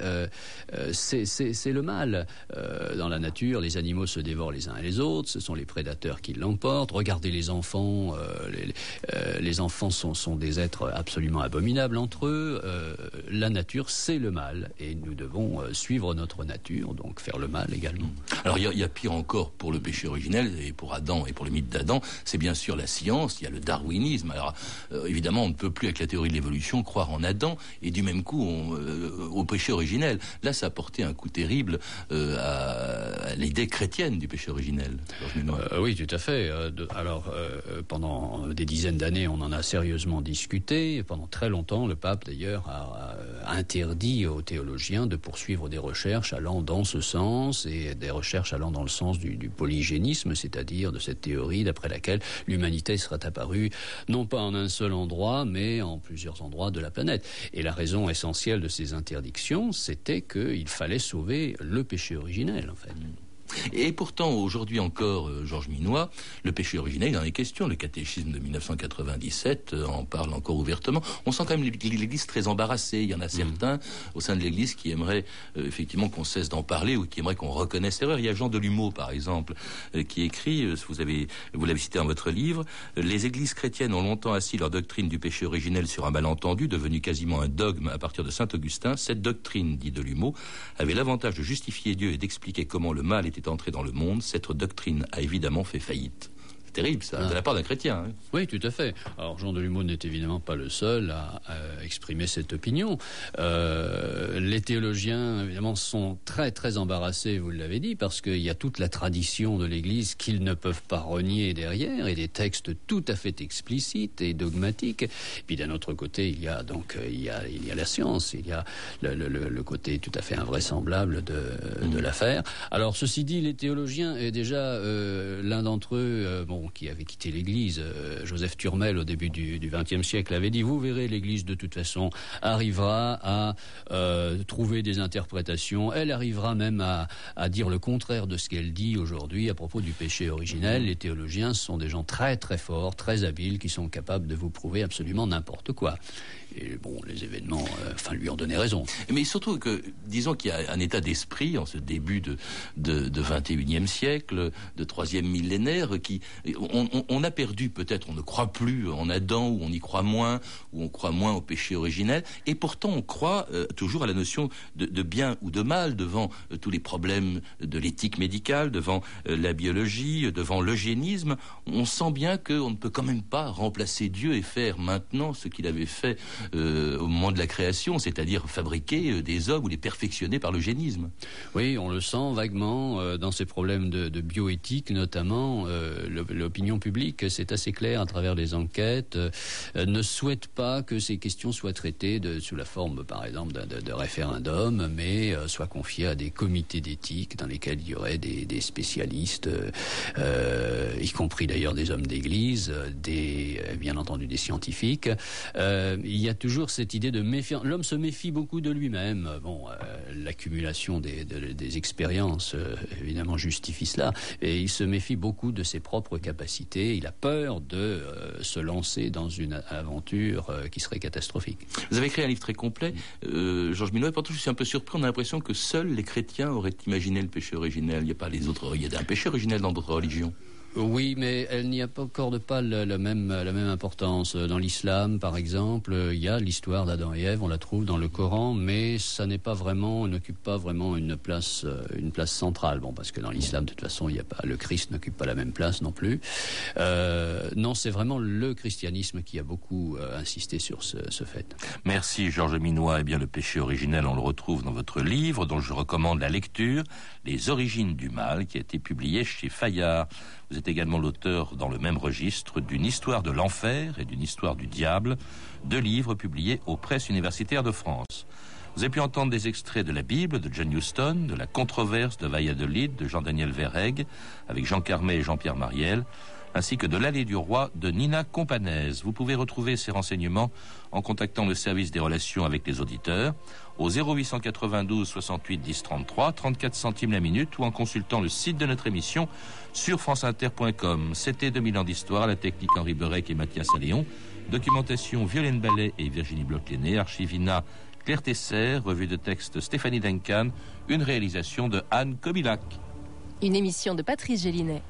c'est 0.92 1.72
le 1.72 1.82
mal. 1.82 2.26
dans 2.96 3.08
la 3.08 3.18
nature, 3.18 3.60
les 3.60 3.76
animaux 3.76 4.06
se 4.06 4.20
dévorent 4.20 4.52
les 4.52 4.68
uns 4.68 4.76
et 4.76 4.82
les 4.82 5.00
autres. 5.00 5.28
Ce 5.28 5.40
sont 5.40 5.54
les 5.54 5.64
prédateurs 5.64 6.20
qui 6.20 6.32
l'emportent. 6.34 6.92
Regardez 6.92 7.30
les 7.30 7.50
enfants. 7.50 8.14
Les, 8.50 8.72
les, 9.40 9.60
enfants 9.60 9.90
sont, 9.90 10.14
sont 10.14 10.36
des 10.36 10.60
êtres 10.60 10.90
absolument 10.94 11.40
abominables 11.40 11.96
entre 11.96 12.26
eux. 12.26 12.62
la 13.30 13.50
nature, 13.50 13.90
c'est 13.90 14.18
le 14.22 14.30
mal 14.30 14.70
et 14.78 14.94
nous 14.94 15.14
devons 15.14 15.60
euh, 15.60 15.74
suivre 15.74 16.14
notre 16.14 16.44
nature, 16.44 16.94
donc 16.94 17.20
faire 17.20 17.38
le 17.38 17.48
mal 17.48 17.68
également. 17.74 18.08
Alors 18.44 18.56
il 18.56 18.78
y, 18.78 18.82
a 18.82 18.88
pire 18.88 19.12
encore 19.12 19.50
pour 19.50 19.72
le 19.72 19.80
péché 19.80 20.08
originel 20.08 20.52
et 20.60 20.72
pour 20.72 20.94
Adam 20.94 21.26
et 21.26 21.32
pour 21.32 21.44
le 21.44 21.50
mythe 21.50 21.68
d'Adam, 21.68 22.00
c'est 22.24 22.38
bien 22.38 22.54
sûr 22.54 22.76
la 22.76 22.86
science, 22.86 23.40
il 23.40 23.44
y 23.44 23.46
a 23.46 23.50
le 23.50 23.60
darwinisme. 23.60 24.30
Alors 24.30 24.54
euh, 24.92 25.06
évidemment, 25.06 25.44
on 25.44 25.48
ne 25.48 25.54
peut 25.54 25.70
plus 25.70 25.88
avec 25.88 25.98
la 25.98 26.06
théorie 26.06 26.28
de 26.28 26.34
l'évolution 26.34 26.82
croire 26.82 27.10
en 27.10 27.22
Adam 27.22 27.58
et 27.82 27.90
du 27.90 28.02
même 28.02 28.22
coup 28.22 28.74
euh, 28.74 29.28
au 29.30 29.44
péché 29.44 29.72
originel. 29.72 30.18
Là, 30.42 30.52
ça 30.52 30.66
a 30.66 30.70
porté 30.70 31.02
un 31.02 31.12
coup 31.12 31.28
terrible 31.28 31.78
à, 32.10 33.34
l'idée 33.36 33.66
chrétienne 33.66 34.18
du 34.18 34.28
péché 34.28 34.50
originel. 34.50 34.96
oui, 35.78 35.94
tout 35.96 36.14
à 36.14 36.18
fait. 36.18 36.50
alors 36.94 37.32
pendant 37.88 38.46
des 38.48 38.64
dizaines 38.64 38.96
d'années, 38.96 39.26
on 39.26 39.40
en 39.40 39.52
a 39.52 39.62
sérieusement 39.62 40.20
discuté. 40.20 41.02
Pendant 41.02 41.26
très 41.26 41.48
longtemps, 41.48 41.86
le 41.86 41.96
pape 41.96 42.24
d'ailleurs 42.26 42.68
a 42.68 43.16
interdit 43.46 44.11
aux 44.26 44.42
théologiens 44.42 45.06
de 45.06 45.16
poursuivre 45.16 45.68
des 45.68 45.78
recherches 45.78 46.32
allant 46.32 46.62
dans 46.62 46.84
ce 46.84 47.00
sens 47.00 47.66
et 47.66 47.94
des 47.94 48.10
recherches 48.10 48.52
allant 48.52 48.70
dans 48.70 48.82
le 48.82 48.88
sens 48.88 49.18
du, 49.18 49.48
polygénisme, 49.48 50.34
c'est-à-dire 50.34 50.92
de 50.92 50.98
cette 50.98 51.22
théorie 51.22 51.64
d'après 51.64 51.88
laquelle 51.88 52.20
l'humanité 52.46 52.96
serait 52.98 53.24
apparue 53.24 53.70
non 54.08 54.26
pas 54.26 54.40
en 54.40 54.54
un 54.54 54.68
seul 54.68 54.92
endroit, 54.92 55.44
mais 55.44 55.82
en 55.82 55.98
plusieurs 55.98 56.42
endroits 56.42 56.70
de 56.70 56.80
la 56.80 56.90
planète. 56.90 57.26
Et 57.52 57.62
la 57.62 57.72
raison 57.72 58.08
essentielle 58.08 58.60
de 58.60 58.68
ces 58.68 58.92
interdictions, 58.92 59.72
c'était 59.72 60.22
qu'il 60.22 60.68
fallait 60.68 60.98
sauver 60.98 61.56
le 61.60 61.84
péché 61.84 62.16
originel, 62.16 62.70
en 62.70 62.76
fait. 62.76 62.94
Et 63.72 63.92
pourtant, 63.92 64.30
aujourd'hui 64.30 64.80
encore, 64.80 65.28
euh, 65.28 65.44
Georges 65.44 65.68
Minois, 65.68 66.10
le 66.42 66.52
péché 66.52 66.78
originel, 66.78 67.10
il 67.10 67.18
en 67.18 67.22
est 67.22 67.32
question. 67.32 67.68
Le 67.68 67.74
catéchisme 67.74 68.30
de 68.32 68.38
1997 68.38 69.72
euh, 69.74 69.86
en 69.86 70.04
parle 70.04 70.32
encore 70.32 70.56
ouvertement. 70.56 71.02
On 71.26 71.32
sent 71.32 71.44
quand 71.46 71.56
même 71.56 71.62
l'Église 71.62 72.26
très 72.26 72.48
embarrassée. 72.48 73.02
Il 73.02 73.10
y 73.10 73.14
en 73.14 73.20
a 73.20 73.28
certains 73.28 73.78
au 74.14 74.20
sein 74.20 74.36
de 74.36 74.42
l'Église 74.42 74.74
qui 74.74 74.90
aimeraient 74.90 75.24
euh, 75.56 75.66
effectivement 75.66 76.08
qu'on 76.08 76.24
cesse 76.24 76.48
d'en 76.48 76.62
parler 76.62 76.96
ou 76.96 77.06
qui 77.06 77.20
aimeraient 77.20 77.36
qu'on 77.36 77.50
reconnaisse 77.50 78.00
l'erreur. 78.00 78.18
Il 78.18 78.24
y 78.24 78.28
a 78.28 78.34
Jean 78.34 78.48
Delumeau, 78.48 78.90
par 78.90 79.10
exemple, 79.10 79.54
qui 80.08 80.22
écrit, 80.22 80.66
vous 80.88 81.00
avez, 81.00 81.28
vous 81.54 81.64
l'avez 81.64 81.78
cité 81.78 81.98
dans 81.98 82.04
votre 82.04 82.30
livre, 82.30 82.64
les 82.96 83.26
Églises 83.26 83.54
chrétiennes 83.54 83.94
ont 83.94 84.02
longtemps 84.02 84.32
assis 84.32 84.56
leur 84.56 84.70
doctrine 84.70 85.08
du 85.08 85.18
péché 85.18 85.46
originel 85.46 85.86
sur 85.86 86.06
un 86.06 86.10
malentendu 86.10 86.68
devenu 86.68 87.00
quasiment 87.00 87.40
un 87.40 87.48
dogme 87.48 87.88
à 87.88 87.98
partir 87.98 88.24
de 88.24 88.30
saint 88.30 88.48
Augustin. 88.52 88.96
Cette 88.96 89.22
doctrine, 89.22 89.76
dit 89.76 89.90
Delumeau, 89.90 90.34
avait 90.78 90.94
l'avantage 90.94 91.36
de 91.36 91.42
justifier 91.42 91.94
Dieu 91.94 92.12
et 92.12 92.18
d'expliquer 92.18 92.64
comment 92.64 92.92
le 92.92 93.02
mal 93.02 93.26
était 93.26 93.41
dans 93.70 93.82
le 93.82 93.92
monde, 93.92 94.22
cette 94.22 94.52
doctrine 94.52 95.06
a 95.12 95.20
évidemment 95.20 95.64
fait 95.64 95.80
faillite 95.80 96.30
terrible, 96.72 97.02
ça, 97.02 97.28
de 97.28 97.34
la 97.34 97.42
part 97.42 97.54
d'un 97.54 97.62
chrétien. 97.62 98.04
Hein. 98.06 98.12
Oui, 98.32 98.46
tout 98.46 98.60
à 98.62 98.70
fait. 98.70 98.94
Alors, 99.18 99.38
Jean 99.38 99.52
Delumeau 99.52 99.82
n'est 99.82 99.98
évidemment 100.02 100.40
pas 100.40 100.56
le 100.56 100.68
seul 100.68 101.10
à, 101.10 101.40
exprimer 101.84 102.26
cette 102.26 102.52
opinion. 102.52 102.98
Euh, 103.38 104.40
les 104.40 104.60
théologiens, 104.60 105.44
évidemment, 105.44 105.74
sont 105.74 106.18
très, 106.24 106.50
très 106.50 106.76
embarrassés, 106.78 107.38
vous 107.38 107.50
l'avez 107.50 107.80
dit, 107.80 107.94
parce 107.94 108.20
qu'il 108.20 108.38
y 108.38 108.50
a 108.50 108.54
toute 108.54 108.78
la 108.78 108.88
tradition 108.88 109.58
de 109.58 109.66
l'Église 109.66 110.14
qu'ils 110.14 110.42
ne 110.42 110.54
peuvent 110.54 110.82
pas 110.82 111.00
renier 111.00 111.54
derrière, 111.54 112.06
et 112.06 112.14
des 112.14 112.28
textes 112.28 112.70
tout 112.86 113.04
à 113.08 113.16
fait 113.16 113.40
explicites 113.40 114.20
et 114.20 114.34
dogmatiques. 114.34 115.02
Et 115.02 115.10
puis, 115.46 115.56
d'un 115.56 115.70
autre 115.70 115.92
côté, 115.92 116.28
il 116.28 116.40
y 116.40 116.48
a 116.48 116.62
donc 116.62 116.96
il 117.06 117.20
y 117.20 117.30
a, 117.30 117.46
il 117.48 117.66
y 117.66 117.70
a 117.70 117.74
la 117.74 117.84
science, 117.84 118.34
il 118.34 118.46
y 118.46 118.52
a 118.52 118.64
le, 119.02 119.62
côté 119.62 119.98
tout 119.98 120.12
à 120.14 120.22
fait 120.22 120.34
invraisemblable 120.34 121.22
de, 121.22 121.42
de 121.82 121.98
mm. 121.98 122.00
l'affaire. 122.00 122.42
Alors, 122.70 122.96
ceci 122.96 123.24
dit, 123.24 123.40
les 123.40 123.54
théologiens, 123.54 124.16
et 124.16 124.30
déjà, 124.30 124.56
euh, 124.56 125.42
l'un 125.42 125.62
d'entre 125.62 125.96
eux, 125.96 126.24
euh, 126.26 126.44
bon, 126.44 126.61
qui 126.68 126.88
avait 126.88 127.04
quitté 127.04 127.30
l'Église, 127.30 127.80
euh, 127.82 128.24
Joseph 128.24 128.56
Turmel, 128.56 128.98
au 128.98 129.04
début 129.04 129.30
du 129.30 129.58
XXe 129.58 130.06
siècle, 130.06 130.34
avait 130.34 130.50
dit, 130.50 130.62
vous 130.62 130.78
verrez, 130.78 131.08
l'Église, 131.08 131.44
de 131.44 131.54
toute 131.54 131.74
façon, 131.74 132.10
arrivera 132.40 133.18
à 133.22 133.54
euh, 133.90 134.42
trouver 134.44 134.82
des 134.82 134.98
interprétations. 134.98 135.92
Elle 135.92 136.10
arrivera 136.10 136.54
même 136.54 136.80
à, 136.80 137.08
à 137.36 137.48
dire 137.48 137.68
le 137.68 137.78
contraire 137.78 138.26
de 138.26 138.36
ce 138.36 138.48
qu'elle 138.48 138.72
dit 138.72 138.96
aujourd'hui 138.96 139.50
à 139.50 139.54
propos 139.54 139.80
du 139.80 139.92
péché 139.92 140.30
originel. 140.30 140.84
Les 140.84 140.96
théologiens 140.96 141.54
sont 141.54 141.78
des 141.78 141.88
gens 141.88 142.04
très 142.04 142.36
très 142.36 142.58
forts, 142.58 142.96
très 142.96 143.24
habiles, 143.24 143.58
qui 143.58 143.68
sont 143.68 143.88
capables 143.88 144.26
de 144.26 144.34
vous 144.34 144.50
prouver 144.50 144.82
absolument 144.82 145.26
n'importe 145.26 145.72
quoi. 145.72 145.98
Et 146.56 146.76
bon, 146.76 147.00
les 147.06 147.24
événements, 147.24 147.64
euh, 147.84 147.92
enfin, 147.94 148.14
lui 148.14 148.28
ont 148.28 148.36
donné 148.36 148.56
raison. 148.56 148.84
Mais 149.10 149.24
surtout 149.24 149.58
que, 149.58 149.82
disons 150.06 150.34
qu'il 150.34 150.50
y 150.50 150.52
a 150.52 150.72
un 150.72 150.80
état 150.80 151.00
d'esprit 151.00 151.58
en 151.58 151.66
ce 151.66 151.78
début 151.78 152.20
de, 152.20 152.36
de, 152.76 153.08
de 153.08 153.22
21e 153.22 153.86
siècle, 153.86 154.50
de 154.76 154.84
troisième 154.84 155.26
millénaire, 155.26 156.00
qui, 156.02 156.20
on, 157.08 157.24
a 157.24 157.30
perdu 157.30 157.70
peut-être, 157.70 158.08
on 158.10 158.14
ne 158.14 158.20
croit 158.20 158.52
plus 158.52 158.90
en 158.90 159.08
Adam, 159.08 159.48
ou 159.48 159.60
on 159.62 159.70
y 159.70 159.78
croit 159.78 160.02
moins, 160.02 160.40
ou 160.72 160.82
on 160.82 160.88
croit 160.88 161.12
moins 161.12 161.32
au 161.32 161.40
péché 161.40 161.76
originel, 161.76 162.24
et 162.46 162.54
pourtant 162.54 162.90
on 162.90 163.02
croit 163.02 163.46
euh, 163.52 163.66
toujours 163.76 164.04
à 164.04 164.06
la 164.06 164.14
notion 164.14 164.48
de, 164.76 165.02
bien 165.02 165.36
ou 165.42 165.50
de 165.50 165.62
mal 165.62 165.96
devant 165.96 166.30
euh, 166.50 166.56
tous 166.56 166.70
les 166.70 166.80
problèmes 166.80 167.40
de 167.60 167.78
l'éthique 167.78 168.18
médicale, 168.18 168.70
devant 168.70 169.02
la 169.26 169.52
biologie, 169.52 170.30
devant 170.32 170.60
l'eugénisme. 170.60 171.36
On 171.66 171.84
sent 171.84 172.12
bien 172.12 172.36
qu'on 172.36 172.70
ne 172.70 172.76
peut 172.76 172.90
quand 172.90 173.02
même 173.02 173.22
pas 173.22 173.48
remplacer 173.48 174.08
Dieu 174.08 174.34
et 174.34 174.42
faire 174.42 174.78
maintenant 174.78 175.32
ce 175.34 175.48
qu'il 175.48 175.66
avait 175.66 175.86
fait 175.86 176.18
au 176.54 177.06
moment 177.06 177.32
de 177.32 177.38
la 177.38 177.46
création, 177.46 177.98
c'est-à-dire 177.98 178.48
fabriquer 178.48 179.22
des 179.22 179.50
hommes 179.50 179.64
ou 179.64 179.68
les 179.68 179.76
perfectionner 179.76 180.38
par 180.38 180.52
l'eugénisme. 180.52 181.10
Oui, 181.54 181.78
on 181.78 181.88
le 181.88 182.00
sent 182.00 182.32
vaguement 182.34 183.16
dans 183.16 183.30
ces 183.30 183.44
problèmes 183.44 183.90
de, 183.90 184.08
de 184.08 184.20
bioéthique 184.20 184.90
notamment 184.90 185.66
l'opinion 186.08 186.78
publique, 186.78 187.26
c'est 187.28 187.52
assez 187.52 187.72
clair 187.72 188.00
à 188.00 188.06
travers 188.06 188.34
les 188.34 188.54
enquêtes, 188.54 189.16
euh, 189.16 189.30
ne 189.76 190.02
souhaite 190.02 190.48
pas 190.48 190.82
que 190.82 190.98
ces 190.98 191.18
questions 191.18 191.52
soient 191.52 191.72
traitées 191.72 192.20
sous 192.40 192.56
la 192.56 192.64
forme, 192.64 193.04
par 193.04 193.24
exemple, 193.24 193.52
de, 193.52 193.92
référendum, 193.92 194.88
mais 194.94 195.34
euh, 195.34 195.48
soient 195.48 195.66
confiées 195.66 196.06
à 196.06 196.14
des 196.14 196.30
comités 196.30 196.80
d'éthique 196.80 197.36
dans 197.36 197.46
lesquels 197.46 197.80
il 197.80 197.88
y 197.88 197.94
aurait 197.94 198.18
des, 198.18 198.60
spécialistes, 198.60 199.48
euh, 200.18 200.92
y 201.00 201.10
compris 201.10 201.46
d'ailleurs 201.46 201.74
des 201.74 201.90
hommes 201.90 202.06
d'église, 202.06 202.72
des, 202.94 203.60
bien 203.78 203.96
entendu 203.96 204.26
des 204.26 204.36
scientifiques. 204.36 205.08
Toujours 206.34 206.70
cette 206.70 206.94
idée 206.94 207.10
de 207.10 207.22
méfiance. 207.22 207.64
L'homme 207.64 207.84
se 207.84 207.94
méfie 207.94 208.30
beaucoup 208.30 208.60
de 208.60 208.70
lui-même. 208.70 209.28
Bon, 209.42 209.66
l'accumulation 210.14 211.00
des, 211.00 211.26
expériences, 211.76 212.54
évidemment, 213.00 213.36
justifie 213.36 213.86
cela, 213.86 214.12
et 214.40 214.60
il 214.60 214.68
se 214.68 214.84
méfie 214.84 215.16
beaucoup 215.16 215.52
de 215.52 215.62
ses 215.62 215.80
propres 215.80 216.18
capacités. 216.18 216.96
Il 216.96 217.06
a 217.06 217.12
peur 217.12 217.60
de 217.60 217.76
euh, 217.76 218.42
se 218.42 218.60
lancer 218.60 219.10
dans 219.10 219.28
une 219.28 219.62
aventure 219.68 220.50
euh, 220.50 220.68
qui 220.68 220.80
serait 220.80 220.98
catastrophique. 220.98 221.66
Vous 221.90 221.98
avez 221.98 222.06
écrit 222.06 222.22
un 222.22 222.26
livre 222.26 222.40
très 222.40 222.54
complet, 222.54 222.94
euh, 223.26 223.72
Georges 223.72 223.92
Minois. 223.92 224.12
Pourtant, 224.12 224.32
je 224.32 224.38
suis 224.38 224.50
un 224.50 224.54
peu 224.54 224.64
surpris. 224.64 224.98
On 224.98 225.02
a 225.02 225.06
l'impression 225.06 225.40
que 225.40 225.54
seuls 225.54 225.88
les 225.88 226.02
chrétiens 226.02 226.50
auraient 226.50 226.76
imaginé 226.86 227.22
le 227.22 227.28
péché 227.28 227.56
originel. 227.56 228.02
Il 228.02 228.06
n'y 228.06 228.12
a 228.12 228.16
pas 228.16 228.28
les 228.28 228.48
autres. 228.48 228.74
Il 228.74 228.82
y 228.82 228.94
a 228.94 228.98
un 228.98 229.04
péché 229.04 229.28
originel 229.28 229.60
dans 229.60 229.72
d'autres 229.72 229.94
religions. 229.94 230.32
Oui, 230.74 231.14
mais 231.18 231.46
elle 231.50 231.68
n'y 231.68 231.82
accorde 231.82 232.38
pas 232.38 232.62
la, 232.62 232.96
même, 232.96 233.28
la 233.28 233.52
même 233.52 233.68
importance. 233.68 234.36
Dans 234.36 234.56
l'islam, 234.56 235.18
par 235.18 235.36
exemple, 235.36 235.94
il 236.12 236.18
y 236.18 236.28
a 236.28 236.38
l'histoire 236.38 236.86
d'Adam 236.86 237.12
et 237.12 237.20
Ève, 237.22 237.42
on 237.42 237.48
la 237.48 237.58
trouve 237.58 237.84
dans 237.84 237.98
le 237.98 238.08
Coran, 238.08 238.54
mais 238.54 238.98
ça 238.98 239.26
n'est 239.26 239.38
pas 239.38 239.52
vraiment, 239.52 240.08
n'occupe 240.08 240.42
pas 240.42 240.56
vraiment 240.56 240.96
une 240.96 241.18
place, 241.18 241.64
euh, 241.64 241.82
une 241.98 242.10
place 242.10 242.32
centrale. 242.32 242.80
Bon, 242.80 242.94
parce 242.94 243.12
que 243.12 243.20
dans 243.20 243.30
l'islam, 243.30 243.66
de 243.66 243.70
toute 243.70 243.82
façon, 243.82 244.08
il 244.08 244.16
y 244.16 244.18
a 244.18 244.24
pas, 244.24 244.38
le 244.44 244.56
Christ 244.56 244.90
n'occupe 244.92 245.14
pas 245.14 245.26
la 245.26 245.34
même 245.34 245.52
place 245.52 245.82
non 245.82 245.92
plus. 245.92 246.20
Euh, 246.78 247.50
non, 247.54 247.74
c'est 247.74 247.90
vraiment 247.90 248.18
le 248.18 248.54
christianisme 248.54 249.22
qui 249.22 249.38
a 249.38 249.42
beaucoup 249.42 249.98
euh, 249.98 250.18
insisté 250.18 250.58
sur 250.58 250.82
ce, 250.82 250.96
fait. 251.24 251.54
Merci, 251.84 252.30
Georges 252.30 252.58
Minois. 252.58 253.00
Eh 253.00 253.04
bien, 253.04 253.18
le 253.18 253.26
péché 253.26 253.60
originel, 253.60 254.06
on 254.06 254.14
le 254.14 254.22
retrouve 254.22 254.62
dans 254.62 254.72
votre 254.72 255.02
livre, 255.02 255.44
dont 255.44 255.60
je 255.60 255.74
recommande 255.74 256.20
la 256.20 256.30
lecture, 256.30 256.82
Les 257.26 257.50
origines 257.50 257.94
du 257.94 258.08
mal, 258.08 258.46
qui 258.46 258.56
a 258.56 258.60
été 258.62 258.78
publié 258.78 259.22
chez 259.22 259.50
Fayard. 259.50 260.08
Êtes 260.62 260.68
également 260.68 260.98
l'auteur, 260.98 261.56
dans 261.56 261.68
le 261.68 261.78
même 261.78 261.98
registre, 261.98 262.60
d'une 262.60 262.86
histoire 262.86 263.24
de 263.24 263.32
l'enfer 263.32 263.98
et 263.98 264.04
d'une 264.04 264.22
histoire 264.22 264.54
du 264.54 264.68
diable, 264.68 265.16
deux 265.64 265.80
livres 265.80 266.14
publiés 266.14 266.60
aux 266.66 266.76
presses 266.76 267.08
universitaires 267.08 267.64
de 267.64 267.72
France. 267.72 268.26
Vous 268.76 268.84
avez 268.84 268.90
pu 268.90 269.00
entendre 269.00 269.32
des 269.32 269.48
extraits 269.48 269.84
de 269.84 269.90
la 269.90 270.02
Bible 270.02 270.38
de 270.38 270.48
John 270.52 270.72
Huston, 270.72 271.26
de 271.28 271.34
la 271.34 271.48
controverse 271.48 272.16
de 272.16 272.28
Valladolid 272.28 272.94
de 272.94 273.08
Jean-Daniel 273.08 273.50
Verreg, 273.50 274.06
avec 274.48 274.64
Jean 274.64 274.80
Carmet 274.80 275.16
et 275.16 275.22
Jean-Pierre 275.22 275.56
Mariel, 275.56 276.04
ainsi 276.54 276.76
que 276.76 276.86
de 276.86 276.96
l'Allée 276.96 277.24
du 277.24 277.34
Roi 277.34 277.70
de 277.74 277.90
Nina 277.90 278.22
Companaise. 278.22 279.02
Vous 279.02 279.12
pouvez 279.12 279.34
retrouver 279.34 279.76
ces 279.76 279.90
renseignements 279.90 280.52
en 280.92 281.02
contactant 281.02 281.44
le 281.44 281.56
service 281.56 281.90
des 281.90 281.98
relations 281.98 282.44
avec 282.44 282.64
les 282.68 282.80
auditeurs 282.80 283.34
au 283.82 283.90
0892 283.90 285.08
68 285.08 285.58
10 285.58 285.82
33, 285.82 286.32
34 286.32 286.74
centimes 286.74 287.12
la 287.12 287.20
minute 287.20 287.58
ou 287.58 287.64
en 287.64 287.72
consultant 287.72 288.20
le 288.20 288.28
site 288.28 288.56
de 288.56 288.66
notre 288.66 288.86
émission 288.86 289.28
sur 289.72 290.00
franceinter.com. 290.00 291.10
C'était 291.14 291.50
2000 291.50 291.78
ans 291.78 291.84
d'histoire, 291.84 292.26
la 292.26 292.36
technique 292.36 292.70
Henri 292.76 292.94
Berec 292.94 293.28
et 293.30 293.34
Mathias 293.34 293.66
Alléon, 293.74 294.06
documentation 294.50 295.24
Violaine 295.24 295.60
Ballet 295.60 295.92
et 295.98 296.08
Virginie 296.08 296.44
Bloch-Léné, 296.44 296.98
archivina 296.98 297.64
Claire 298.04 298.22
Tesser, 298.22 298.78
revue 298.78 299.08
de 299.08 299.16
texte 299.16 299.60
Stéphanie 299.60 300.00
Duncan, 300.00 300.50
une 300.88 301.02
réalisation 301.02 301.68
de 301.68 301.82
Anne 301.90 302.16
Kobilac. 302.16 302.60
Une 303.42 303.56
émission 303.56 303.96
de 303.96 304.02
Patrice 304.02 304.42
Gélinet. 304.42 304.82